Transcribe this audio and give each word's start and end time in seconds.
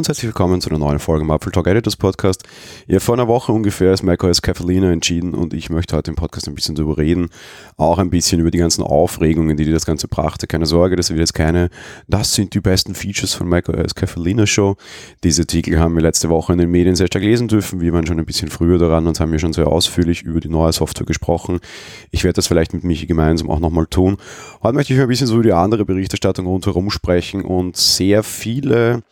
und 0.00 0.08
herzlich 0.08 0.28
willkommen 0.28 0.62
zu 0.62 0.70
einer 0.70 0.78
neuen 0.78 0.98
Folge 0.98 1.26
im 1.26 1.30
Apple 1.30 1.52
Talk 1.52 1.66
Editors 1.66 1.94
Podcast. 1.94 2.42
Ja, 2.86 3.00
vor 3.00 3.16
einer 3.16 3.28
Woche 3.28 3.52
ungefähr 3.52 3.92
ist 3.92 4.02
macOS 4.02 4.40
Catalina 4.40 4.90
entschieden 4.90 5.34
und 5.34 5.52
ich 5.52 5.68
möchte 5.68 5.94
heute 5.94 6.10
im 6.10 6.14
Podcast 6.14 6.48
ein 6.48 6.54
bisschen 6.54 6.74
darüber 6.74 6.96
reden. 6.96 7.28
Auch 7.76 7.98
ein 7.98 8.08
bisschen 8.08 8.40
über 8.40 8.50
die 8.50 8.56
ganzen 8.56 8.82
Aufregungen, 8.82 9.58
die 9.58 9.70
das 9.70 9.84
Ganze 9.84 10.08
brachte. 10.08 10.46
Keine 10.46 10.64
Sorge, 10.64 10.96
das 10.96 11.10
wird 11.10 11.20
jetzt 11.20 11.34
keine, 11.34 11.68
das 12.08 12.32
sind 12.32 12.54
die 12.54 12.60
besten 12.60 12.94
Features 12.94 13.34
von 13.34 13.46
macOS 13.46 13.94
Catalina 13.94 14.46
Show. 14.46 14.76
Diese 15.22 15.42
Artikel 15.42 15.78
haben 15.78 15.94
wir 15.94 16.00
letzte 16.00 16.30
Woche 16.30 16.54
in 16.54 16.58
den 16.60 16.70
Medien 16.70 16.96
sehr 16.96 17.08
stark 17.08 17.22
lesen 17.22 17.48
dürfen. 17.48 17.82
Wir 17.82 17.92
waren 17.92 18.06
schon 18.06 18.18
ein 18.18 18.24
bisschen 18.24 18.48
früher 18.48 18.78
daran 18.78 19.06
und 19.06 19.20
haben 19.20 19.34
ja 19.34 19.38
schon 19.38 19.52
sehr 19.52 19.66
ausführlich 19.66 20.22
über 20.22 20.40
die 20.40 20.48
neue 20.48 20.72
Software 20.72 21.04
gesprochen. 21.04 21.60
Ich 22.10 22.24
werde 22.24 22.36
das 22.36 22.46
vielleicht 22.46 22.72
mit 22.72 22.84
Michi 22.84 23.04
gemeinsam 23.04 23.50
auch 23.50 23.60
nochmal 23.60 23.84
tun. 23.84 24.16
Heute 24.62 24.76
möchte 24.76 24.94
ich 24.94 25.00
ein 25.00 25.08
bisschen 25.08 25.26
so 25.26 25.34
über 25.34 25.42
die 25.42 25.52
andere 25.52 25.84
Berichterstattung 25.84 26.46
rundherum 26.46 26.90
sprechen 26.90 27.44
und 27.44 27.76
sehr 27.76 28.22
viele 28.22 29.02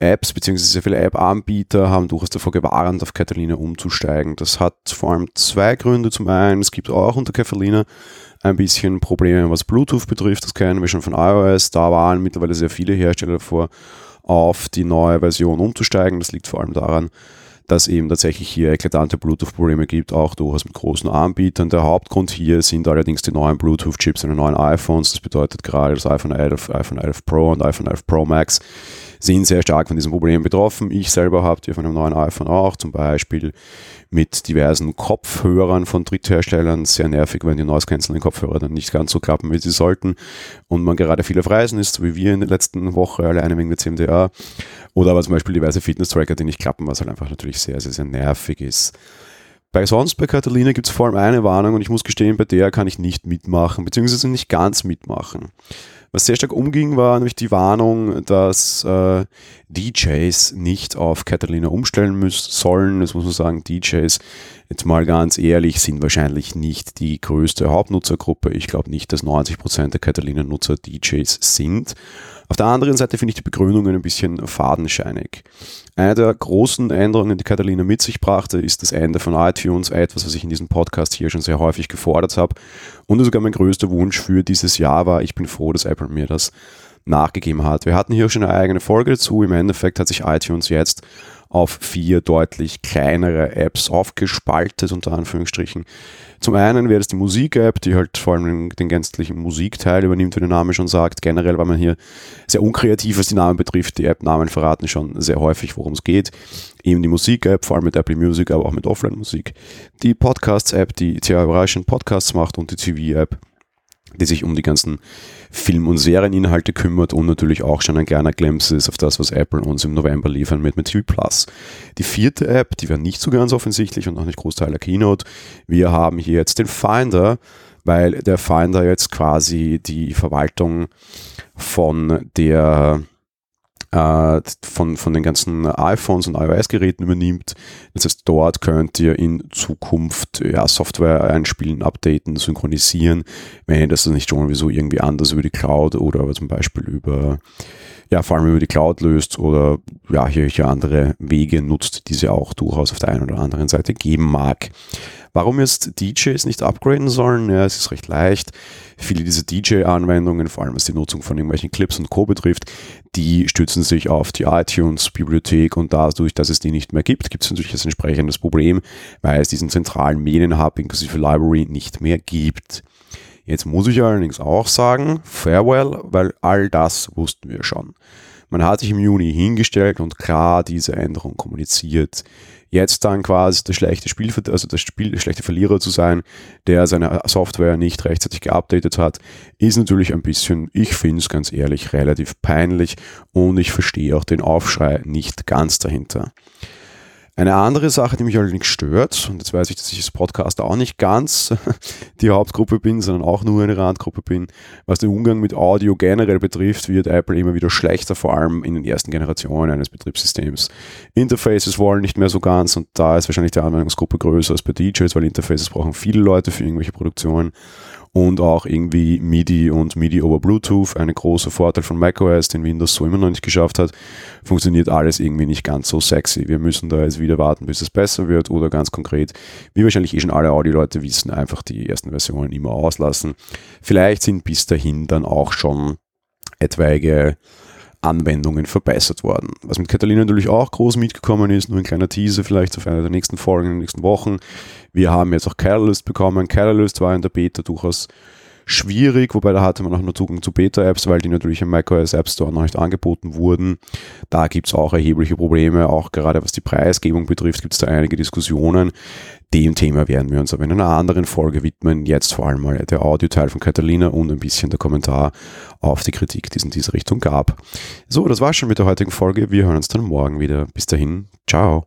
Apps 0.00 0.32
bzw. 0.32 0.56
sehr 0.56 0.82
viele 0.82 0.96
App-Anbieter 0.96 1.90
haben 1.90 2.08
durchaus 2.08 2.30
davor 2.30 2.52
gewarnt, 2.52 3.02
auf 3.02 3.12
Catalina 3.12 3.54
umzusteigen. 3.54 4.34
Das 4.34 4.58
hat 4.58 4.74
vor 4.86 5.12
allem 5.12 5.28
zwei 5.34 5.76
Gründe. 5.76 6.10
Zum 6.10 6.26
einen, 6.28 6.62
es 6.62 6.70
gibt 6.70 6.88
auch 6.88 7.16
unter 7.16 7.32
Catalina 7.32 7.84
ein 8.42 8.56
bisschen 8.56 9.00
Probleme, 9.00 9.50
was 9.50 9.64
Bluetooth 9.64 10.06
betrifft. 10.06 10.44
Das 10.44 10.54
kennen 10.54 10.80
wir 10.80 10.88
schon 10.88 11.02
von 11.02 11.12
iOS. 11.12 11.70
Da 11.70 11.90
waren 11.90 12.22
mittlerweile 12.22 12.54
sehr 12.54 12.70
viele 12.70 12.94
Hersteller 12.94 13.34
davor, 13.34 13.68
auf 14.22 14.70
die 14.70 14.84
neue 14.84 15.20
Version 15.20 15.60
umzusteigen. 15.60 16.18
Das 16.18 16.32
liegt 16.32 16.46
vor 16.46 16.60
allem 16.60 16.72
daran, 16.72 17.10
dass 17.66 17.86
eben 17.86 18.08
tatsächlich 18.08 18.48
hier 18.48 18.72
eklatante 18.72 19.18
Bluetooth-Probleme 19.18 19.86
gibt, 19.86 20.14
auch 20.14 20.34
durchaus 20.34 20.64
mit 20.64 20.72
großen 20.72 21.10
Anbietern. 21.10 21.68
Der 21.68 21.82
Hauptgrund 21.82 22.30
hier 22.30 22.62
sind 22.62 22.88
allerdings 22.88 23.20
die 23.20 23.32
neuen 23.32 23.58
Bluetooth-Chips 23.58 24.24
in 24.24 24.30
den 24.30 24.38
neuen 24.38 24.56
iPhones. 24.56 25.10
Das 25.12 25.20
bedeutet 25.20 25.62
gerade 25.62 25.92
das 25.92 26.06
iPhone 26.06 26.32
11, 26.32 26.70
iPhone 26.70 26.98
11 26.98 27.26
Pro 27.26 27.52
und 27.52 27.62
iPhone 27.62 27.86
11 27.86 28.06
Pro 28.06 28.24
Max 28.24 28.60
sind 29.20 29.46
sehr 29.46 29.62
stark 29.62 29.88
von 29.88 29.96
diesem 29.96 30.10
Problem 30.10 30.42
betroffen. 30.42 30.90
Ich 30.90 31.10
selber 31.10 31.42
habe 31.42 31.60
die 31.60 31.72
von 31.74 31.84
einem 31.84 31.94
neuen 31.94 32.14
iPhone 32.14 32.48
auch, 32.48 32.76
zum 32.76 32.90
Beispiel 32.90 33.52
mit 34.10 34.48
diversen 34.48 34.96
Kopfhörern 34.96 35.86
von 35.86 36.04
Drittherstellern. 36.04 36.86
Sehr 36.86 37.08
nervig, 37.08 37.42
wenn 37.44 37.56
die 37.56 37.64
Noise 37.64 37.86
Cancelling 37.86 38.22
Kopfhörer 38.22 38.58
dann 38.58 38.72
nicht 38.72 38.92
ganz 38.92 39.12
so 39.12 39.20
klappen, 39.20 39.52
wie 39.52 39.58
sie 39.58 39.70
sollten 39.70 40.16
und 40.68 40.82
man 40.82 40.96
gerade 40.96 41.22
viel 41.22 41.38
auf 41.38 41.50
Reisen 41.50 41.78
ist, 41.78 41.94
so 41.94 42.02
wie 42.02 42.16
wir 42.16 42.34
in 42.34 42.40
der 42.40 42.48
letzten 42.48 42.94
Woche 42.94 43.24
alleine 43.26 43.56
wegen 43.56 43.68
der 43.68 43.78
CMDA. 43.78 44.30
Oder 44.94 45.12
aber 45.12 45.22
zum 45.22 45.34
Beispiel 45.34 45.54
diverse 45.54 45.80
Fitness-Tracker, 45.80 46.34
die 46.34 46.44
nicht 46.44 46.58
klappen, 46.58 46.86
was 46.86 47.00
halt 47.00 47.10
einfach 47.10 47.30
natürlich 47.30 47.60
sehr, 47.60 47.80
sehr, 47.80 47.92
sehr 47.92 48.06
nervig 48.06 48.60
ist. 48.60 48.98
Bei 49.72 49.86
sonst 49.86 50.16
bei 50.16 50.26
Catalina 50.26 50.72
gibt 50.72 50.88
es 50.88 50.92
vor 50.92 51.06
allem 51.06 51.16
eine 51.16 51.44
Warnung 51.44 51.74
und 51.74 51.80
ich 51.80 51.90
muss 51.90 52.02
gestehen, 52.02 52.36
bei 52.36 52.44
der 52.44 52.72
kann 52.72 52.88
ich 52.88 52.98
nicht 52.98 53.26
mitmachen, 53.26 53.84
beziehungsweise 53.84 54.26
nicht 54.26 54.48
ganz 54.48 54.82
mitmachen. 54.82 55.52
Was 56.12 56.26
sehr 56.26 56.34
stark 56.34 56.52
umging, 56.52 56.96
war 56.96 57.18
nämlich 57.18 57.36
die 57.36 57.52
Warnung, 57.52 58.24
dass 58.24 58.82
äh, 58.82 59.24
DJs 59.68 60.52
nicht 60.52 60.96
auf 60.96 61.24
Catalina 61.24 61.68
umstellen 61.68 62.16
müssen 62.16 62.50
sollen. 62.50 63.00
Das 63.00 63.14
muss 63.14 63.22
man 63.22 63.32
sagen, 63.32 63.62
DJs, 63.62 64.18
jetzt 64.68 64.84
mal 64.84 65.06
ganz 65.06 65.38
ehrlich, 65.38 65.80
sind 65.80 66.02
wahrscheinlich 66.02 66.56
nicht 66.56 66.98
die 66.98 67.20
größte 67.20 67.70
Hauptnutzergruppe. 67.70 68.50
Ich 68.50 68.66
glaube 68.66 68.90
nicht, 68.90 69.12
dass 69.12 69.22
90% 69.22 69.90
der 69.90 70.00
Catalina-Nutzer 70.00 70.74
DJs 70.74 71.38
sind. 71.40 71.94
Auf 72.48 72.56
der 72.56 72.66
anderen 72.66 72.96
Seite 72.96 73.16
finde 73.16 73.30
ich 73.30 73.36
die 73.36 73.42
Begründungen 73.42 73.94
ein 73.94 74.02
bisschen 74.02 74.44
fadenscheinig. 74.44 75.44
Eine 75.94 76.16
der 76.16 76.34
großen 76.34 76.90
Änderungen, 76.90 77.38
die 77.38 77.44
Catalina 77.44 77.84
mit 77.84 78.02
sich 78.02 78.20
brachte, 78.20 78.58
ist 78.58 78.82
das 78.82 78.90
Ende 78.90 79.20
von 79.20 79.34
iTunes, 79.34 79.90
etwas, 79.90 80.26
was 80.26 80.34
ich 80.34 80.42
in 80.42 80.50
diesem 80.50 80.66
Podcast 80.66 81.14
hier 81.14 81.30
schon 81.30 81.42
sehr 81.42 81.60
häufig 81.60 81.86
gefordert 81.86 82.36
habe. 82.36 82.56
Und 83.06 83.22
sogar 83.24 83.40
mein 83.40 83.52
größter 83.52 83.88
Wunsch 83.90 84.18
für 84.18 84.42
dieses 84.42 84.78
Jahr 84.78 85.06
war, 85.06 85.22
ich 85.22 85.36
bin 85.36 85.46
froh, 85.46 85.72
dass 85.72 85.84
Apple 85.84 85.99
mir 86.08 86.26
das 86.26 86.52
nachgegeben 87.04 87.64
hat. 87.64 87.86
Wir 87.86 87.94
hatten 87.94 88.12
hier 88.12 88.28
schon 88.28 88.44
eine 88.44 88.54
eigene 88.54 88.80
Folge 88.80 89.12
dazu. 89.12 89.42
Im 89.42 89.52
Endeffekt 89.52 89.98
hat 89.98 90.08
sich 90.08 90.20
iTunes 90.20 90.68
jetzt 90.68 91.02
auf 91.50 91.78
vier 91.80 92.20
deutlich 92.20 92.80
kleinere 92.80 93.56
Apps 93.56 93.90
aufgespaltet, 93.90 94.92
unter 94.92 95.12
Anführungsstrichen. 95.12 95.84
Zum 96.38 96.54
einen 96.54 96.88
wäre 96.88 97.00
das 97.00 97.08
die 97.08 97.16
Musik-App, 97.16 97.80
die 97.80 97.96
halt 97.96 98.16
vor 98.16 98.34
allem 98.34 98.70
den 98.70 98.88
gänzlichen 98.88 99.36
Musikteil 99.36 100.04
übernimmt, 100.04 100.36
wie 100.36 100.40
der 100.40 100.48
Name 100.48 100.72
schon 100.72 100.86
sagt. 100.86 101.22
Generell 101.22 101.58
war 101.58 101.64
man 101.64 101.76
hier 101.76 101.96
sehr 102.46 102.62
unkreativ, 102.62 103.18
was 103.18 103.26
die 103.26 103.34
Namen 103.34 103.56
betrifft. 103.56 103.98
Die 103.98 104.06
App-Namen 104.06 104.48
verraten 104.48 104.86
schon 104.86 105.20
sehr 105.20 105.40
häufig, 105.40 105.76
worum 105.76 105.92
es 105.92 106.04
geht. 106.04 106.30
Eben 106.84 107.02
die 107.02 107.08
Musik-App, 107.08 107.64
vor 107.64 107.76
allem 107.76 107.84
mit 107.84 107.96
Apple 107.96 108.16
Music, 108.16 108.52
aber 108.52 108.64
auch 108.64 108.72
mit 108.72 108.86
Offline-Musik. 108.86 109.52
Die 110.04 110.14
Podcasts-App, 110.14 110.94
die 110.94 111.18
sehr 111.22 111.42
überraschend 111.42 111.86
Podcasts 111.86 112.32
macht 112.32 112.58
und 112.58 112.70
die 112.70 112.76
TV-App, 112.76 113.36
die 114.16 114.26
sich 114.26 114.44
um 114.44 114.54
die 114.54 114.62
ganzen 114.62 114.98
Film- 115.50 115.88
und 115.88 115.98
Serieninhalte 115.98 116.72
kümmert 116.72 117.12
und 117.12 117.26
natürlich 117.26 117.62
auch 117.62 117.82
schon 117.82 117.98
ein 117.98 118.06
kleiner 118.06 118.32
Glimpse 118.32 118.76
ist 118.76 118.88
auf 118.88 118.96
das, 118.96 119.18
was 119.18 119.30
Apple 119.30 119.60
uns 119.60 119.84
im 119.84 119.94
November 119.94 120.28
liefern 120.28 120.62
mit, 120.62 120.76
TV 120.84 121.04
Plus. 121.04 121.46
Die 121.98 122.02
vierte 122.02 122.46
App, 122.46 122.76
die 122.76 122.88
war 122.88 122.98
nicht 122.98 123.20
so 123.20 123.30
ganz 123.30 123.52
offensichtlich 123.52 124.08
und 124.08 124.18
auch 124.18 124.24
nicht 124.24 124.36
Großteil 124.36 124.70
der 124.70 124.78
Keynote. 124.78 125.24
Wir 125.66 125.90
haben 125.90 126.18
hier 126.18 126.34
jetzt 126.34 126.58
den 126.58 126.66
Finder, 126.66 127.38
weil 127.84 128.12
der 128.22 128.38
Finder 128.38 128.84
jetzt 128.84 129.10
quasi 129.10 129.80
die 129.84 130.14
Verwaltung 130.14 130.88
von 131.56 132.30
der 132.36 133.02
äh, 133.92 134.40
von, 134.62 134.96
von 134.96 135.12
den 135.12 135.22
ganzen 135.22 135.66
iPhones 135.66 136.26
und 136.26 136.36
iOS-Geräten 136.36 137.04
übernimmt. 137.04 137.54
Das 137.94 138.04
heißt, 138.04 138.22
dort 138.24 138.60
könnt 138.60 138.98
ihr 139.00 139.18
in 139.18 139.44
Zukunft 139.50 140.42
ja, 140.44 140.66
Software 140.68 141.24
einspielen, 141.24 141.82
updaten, 141.82 142.36
synchronisieren, 142.36 143.24
wenn 143.66 143.80
ihr 143.80 143.88
das 143.88 144.06
nicht 144.06 144.28
schon 144.28 144.42
sowieso 144.42 144.70
irgendwie 144.70 145.00
anders 145.00 145.32
über 145.32 145.42
die 145.42 145.50
Cloud 145.50 145.96
oder 145.96 146.32
zum 146.32 146.48
Beispiel 146.48 146.84
über 146.84 147.38
ja, 148.10 148.22
vor 148.22 148.36
allem 148.36 148.48
über 148.48 148.58
die 148.58 148.66
Cloud 148.66 149.00
löst 149.02 149.38
oder 149.38 149.78
ja, 150.10 150.26
hier, 150.26 150.46
hier 150.46 150.66
andere 150.66 151.14
Wege 151.20 151.62
nutzt, 151.62 152.08
die 152.08 152.14
sie 152.14 152.28
auch 152.28 152.52
durchaus 152.54 152.90
auf 152.90 152.98
der 152.98 153.10
einen 153.10 153.22
oder 153.22 153.38
anderen 153.38 153.68
Seite 153.68 153.94
geben 153.94 154.24
mag. 154.24 154.70
Warum 155.32 155.60
jetzt 155.60 156.00
DJs 156.00 156.44
nicht 156.46 156.62
upgraden 156.62 157.08
sollen? 157.08 157.48
Ja, 157.50 157.64
es 157.64 157.76
ist 157.76 157.90
recht 157.90 158.08
leicht. 158.08 158.50
Viele 158.96 159.24
dieser 159.24 159.44
DJ-Anwendungen, 159.44 160.48
vor 160.48 160.64
allem 160.64 160.74
was 160.74 160.84
die 160.84 160.92
Nutzung 160.92 161.22
von 161.22 161.38
irgendwelchen 161.38 161.70
Clips 161.70 161.98
und 161.98 162.10
Co. 162.10 162.26
betrifft, 162.26 162.70
die 163.14 163.48
stützen 163.48 163.82
sich 163.82 164.08
auf 164.08 164.32
die 164.32 164.44
iTunes-Bibliothek 164.44 165.76
und 165.76 165.92
dadurch, 165.92 166.34
dass 166.34 166.48
es 166.48 166.58
die 166.58 166.70
nicht 166.70 166.92
mehr 166.92 167.02
gibt, 167.02 167.30
gibt 167.30 167.44
es 167.44 167.50
natürlich 167.50 167.72
ein 167.72 167.80
entsprechendes 167.84 168.38
Problem, 168.38 168.80
weil 169.22 169.40
es 169.40 169.48
diesen 169.48 169.70
zentralen 169.70 170.22
Medienhub 170.22 170.78
inklusive 170.78 171.16
Library 171.16 171.66
nicht 171.68 172.00
mehr 172.00 172.18
gibt. 172.18 172.82
Jetzt 173.44 173.66
muss 173.66 173.86
ich 173.88 174.02
allerdings 174.02 174.38
auch 174.38 174.68
sagen, 174.68 175.20
farewell, 175.24 175.98
weil 176.04 176.34
all 176.40 176.68
das 176.68 177.10
wussten 177.16 177.48
wir 177.48 177.64
schon. 177.64 177.94
Man 178.50 178.64
hat 178.64 178.80
sich 178.80 178.90
im 178.90 178.98
Juni 178.98 179.32
hingestellt 179.32 180.00
und 180.00 180.18
klar 180.18 180.62
diese 180.64 180.94
Änderung 180.94 181.36
kommuniziert 181.36 182.24
jetzt 182.70 183.04
dann 183.04 183.22
quasi 183.22 183.64
der 183.64 183.72
schlechte 183.72 184.08
Spiel, 184.08 184.32
also 184.50 184.66
der, 184.66 184.78
Spiel, 184.78 185.10
der 185.10 185.18
schlechte 185.18 185.42
Verlierer 185.42 185.80
zu 185.80 185.90
sein, 185.90 186.22
der 186.66 186.86
seine 186.86 187.20
Software 187.26 187.76
nicht 187.76 188.04
rechtzeitig 188.04 188.40
geupdatet 188.40 188.96
hat, 188.96 189.18
ist 189.58 189.76
natürlich 189.76 190.12
ein 190.12 190.22
bisschen, 190.22 190.70
ich 190.72 190.94
finde 190.94 191.18
es 191.18 191.28
ganz 191.28 191.52
ehrlich, 191.52 191.92
relativ 191.92 192.40
peinlich 192.40 192.96
und 193.32 193.58
ich 193.58 193.72
verstehe 193.72 194.16
auch 194.16 194.24
den 194.24 194.40
Aufschrei 194.40 195.02
nicht 195.04 195.46
ganz 195.46 195.78
dahinter. 195.78 196.32
Eine 197.40 197.54
andere 197.54 197.88
Sache, 197.88 198.18
die 198.18 198.24
mich 198.24 198.36
allerdings 198.36 198.66
stört, 198.66 199.30
und 199.30 199.38
jetzt 199.38 199.54
weiß 199.54 199.70
ich, 199.70 199.76
dass 199.76 199.90
ich 199.90 199.98
als 199.98 200.10
Podcaster 200.10 200.62
auch 200.62 200.76
nicht 200.76 200.98
ganz 200.98 201.54
die 202.20 202.28
Hauptgruppe 202.28 202.80
bin, 202.80 203.00
sondern 203.00 203.26
auch 203.26 203.44
nur 203.44 203.62
eine 203.62 203.78
Randgruppe 203.78 204.20
bin, 204.20 204.48
was 204.84 204.98
den 204.98 205.08
Umgang 205.08 205.40
mit 205.40 205.54
Audio 205.54 205.96
generell 205.96 206.38
betrifft, 206.38 206.90
wird 206.90 207.06
Apple 207.06 207.38
immer 207.38 207.54
wieder 207.54 207.70
schlechter, 207.70 208.14
vor 208.14 208.36
allem 208.36 208.62
in 208.62 208.74
den 208.74 208.84
ersten 208.84 209.10
Generationen 209.10 209.72
eines 209.72 209.88
Betriebssystems. 209.88 210.68
Interfaces 211.14 211.78
wollen 211.78 212.02
nicht 212.02 212.18
mehr 212.18 212.28
so 212.28 212.40
ganz 212.40 212.76
und 212.76 212.88
da 212.92 213.16
ist 213.16 213.26
wahrscheinlich 213.26 213.52
die 213.52 213.60
Anwendungsgruppe 213.60 214.18
größer 214.18 214.52
als 214.52 214.60
bei 214.60 214.74
DJs, 214.74 215.16
weil 215.16 215.24
Interfaces 215.24 215.70
brauchen 215.70 215.94
viele 215.94 216.20
Leute 216.20 216.50
für 216.50 216.64
irgendwelche 216.64 216.92
Produktionen 216.92 217.52
und 218.12 218.40
auch 218.40 218.66
irgendwie 218.66 219.20
MIDI 219.20 219.70
und 219.70 219.94
MIDI 219.94 220.22
over 220.22 220.40
Bluetooth, 220.40 220.96
ein 220.96 221.08
großer 221.08 221.50
Vorteil 221.50 221.84
von 221.84 221.96
macOS, 221.96 222.48
den 222.48 222.64
Windows 222.64 222.94
so 222.94 223.06
immer 223.06 223.18
noch 223.18 223.30
nicht 223.30 223.42
geschafft 223.42 223.78
hat, 223.78 223.92
funktioniert 224.42 224.88
alles 224.88 225.20
irgendwie 225.20 225.46
nicht 225.46 225.62
ganz 225.62 225.88
so 225.88 226.00
sexy. 226.00 226.48
Wir 226.48 226.58
müssen 226.58 226.88
da 226.88 227.02
jetzt 227.02 227.20
wieder 227.20 227.38
warten, 227.38 227.66
bis 227.66 227.82
es 227.82 227.90
besser 227.90 228.26
wird 228.26 228.50
oder 228.50 228.68
ganz 228.68 228.90
konkret, 228.90 229.32
wie 229.74 229.84
wahrscheinlich 229.84 230.14
eh 230.14 230.20
schon 230.20 230.30
alle 230.30 230.50
Audio-Leute 230.50 231.02
wissen, 231.02 231.30
einfach 231.30 231.62
die 231.62 231.88
ersten 231.88 232.10
Versionen 232.10 232.50
immer 232.50 232.70
auslassen. 232.70 233.34
Vielleicht 233.80 234.22
sind 234.22 234.42
bis 234.42 234.66
dahin 234.66 235.06
dann 235.06 235.24
auch 235.24 235.52
schon 235.52 235.96
etwaige 236.58 237.36
Anwendungen 238.02 238.66
verbessert 238.66 239.22
worden. 239.22 239.50
Was 239.62 239.78
mit 239.78 239.88
Catalina 239.88 240.20
natürlich 240.20 240.48
auch 240.48 240.70
groß 240.70 240.96
mitgekommen 240.96 241.50
ist, 241.50 241.68
nur 241.68 241.78
ein 241.78 241.84
kleiner 241.84 242.08
Teaser 242.08 242.44
vielleicht 242.44 242.78
auf 242.78 242.86
einer 242.86 243.02
der 243.02 243.10
nächsten 243.10 243.36
Folgen 243.36 243.66
in 243.68 243.74
den 243.74 243.80
nächsten 243.80 244.02
Wochen. 244.02 244.38
Wir 244.92 245.10
haben 245.10 245.32
jetzt 245.32 245.46
auch 245.46 245.56
Catalyst 245.56 246.04
bekommen. 246.04 246.48
Catalyst 246.48 247.00
war 247.00 247.14
in 247.14 247.22
der 247.22 247.28
Beta 247.28 247.62
durchaus 247.62 248.08
schwierig, 248.70 249.34
wobei 249.34 249.52
da 249.52 249.62
hatte 249.62 249.82
man 249.82 249.94
auch 249.94 250.00
nur 250.00 250.14
Zugang 250.14 250.42
zu 250.42 250.52
Beta-Apps, 250.52 251.06
weil 251.06 251.20
die 251.20 251.28
natürlich 251.28 251.62
im 251.62 251.68
macOS 251.68 252.12
App 252.12 252.28
Store 252.28 252.52
noch 252.52 252.62
nicht 252.62 252.78
angeboten 252.78 253.34
wurden. 253.34 253.78
Da 254.30 254.48
gibt 254.48 254.68
es 254.68 254.74
auch 254.74 254.92
erhebliche 254.92 255.36
Probleme, 255.36 255.88
auch 255.88 256.12
gerade 256.12 256.42
was 256.42 256.52
die 256.52 256.60
Preisgebung 256.60 257.26
betrifft, 257.26 257.62
gibt 257.62 257.74
es 257.74 257.78
da 257.78 257.88
einige 257.88 258.16
Diskussionen. 258.16 258.92
Dem 259.52 259.74
Thema 259.74 260.06
werden 260.06 260.30
wir 260.30 260.38
uns 260.38 260.54
aber 260.54 260.64
in 260.64 260.72
einer 260.72 260.86
anderen 260.86 261.24
Folge 261.24 261.64
widmen. 261.64 262.06
Jetzt 262.06 262.34
vor 262.34 262.46
allem 262.46 262.62
mal 262.62 262.78
der 262.78 263.02
Audioteil 263.02 263.48
von 263.48 263.60
Catalina 263.60 264.06
und 264.06 264.30
ein 264.30 264.38
bisschen 264.38 264.70
der 264.70 264.78
Kommentar 264.78 265.32
auf 265.80 266.04
die 266.04 266.12
Kritik, 266.12 266.50
die 266.50 266.58
es 266.58 266.64
in 266.64 266.70
diese 266.70 266.92
Richtung 266.92 267.18
gab. 267.18 267.60
So, 268.08 268.28
das 268.28 268.40
war's 268.40 268.56
schon 268.56 268.68
mit 268.68 268.78
der 268.78 268.86
heutigen 268.86 269.10
Folge. 269.10 269.50
Wir 269.50 269.64
hören 269.64 269.76
uns 269.76 269.88
dann 269.88 270.02
morgen 270.02 270.38
wieder. 270.38 270.66
Bis 270.72 270.86
dahin, 270.86 271.26
ciao. 271.48 271.86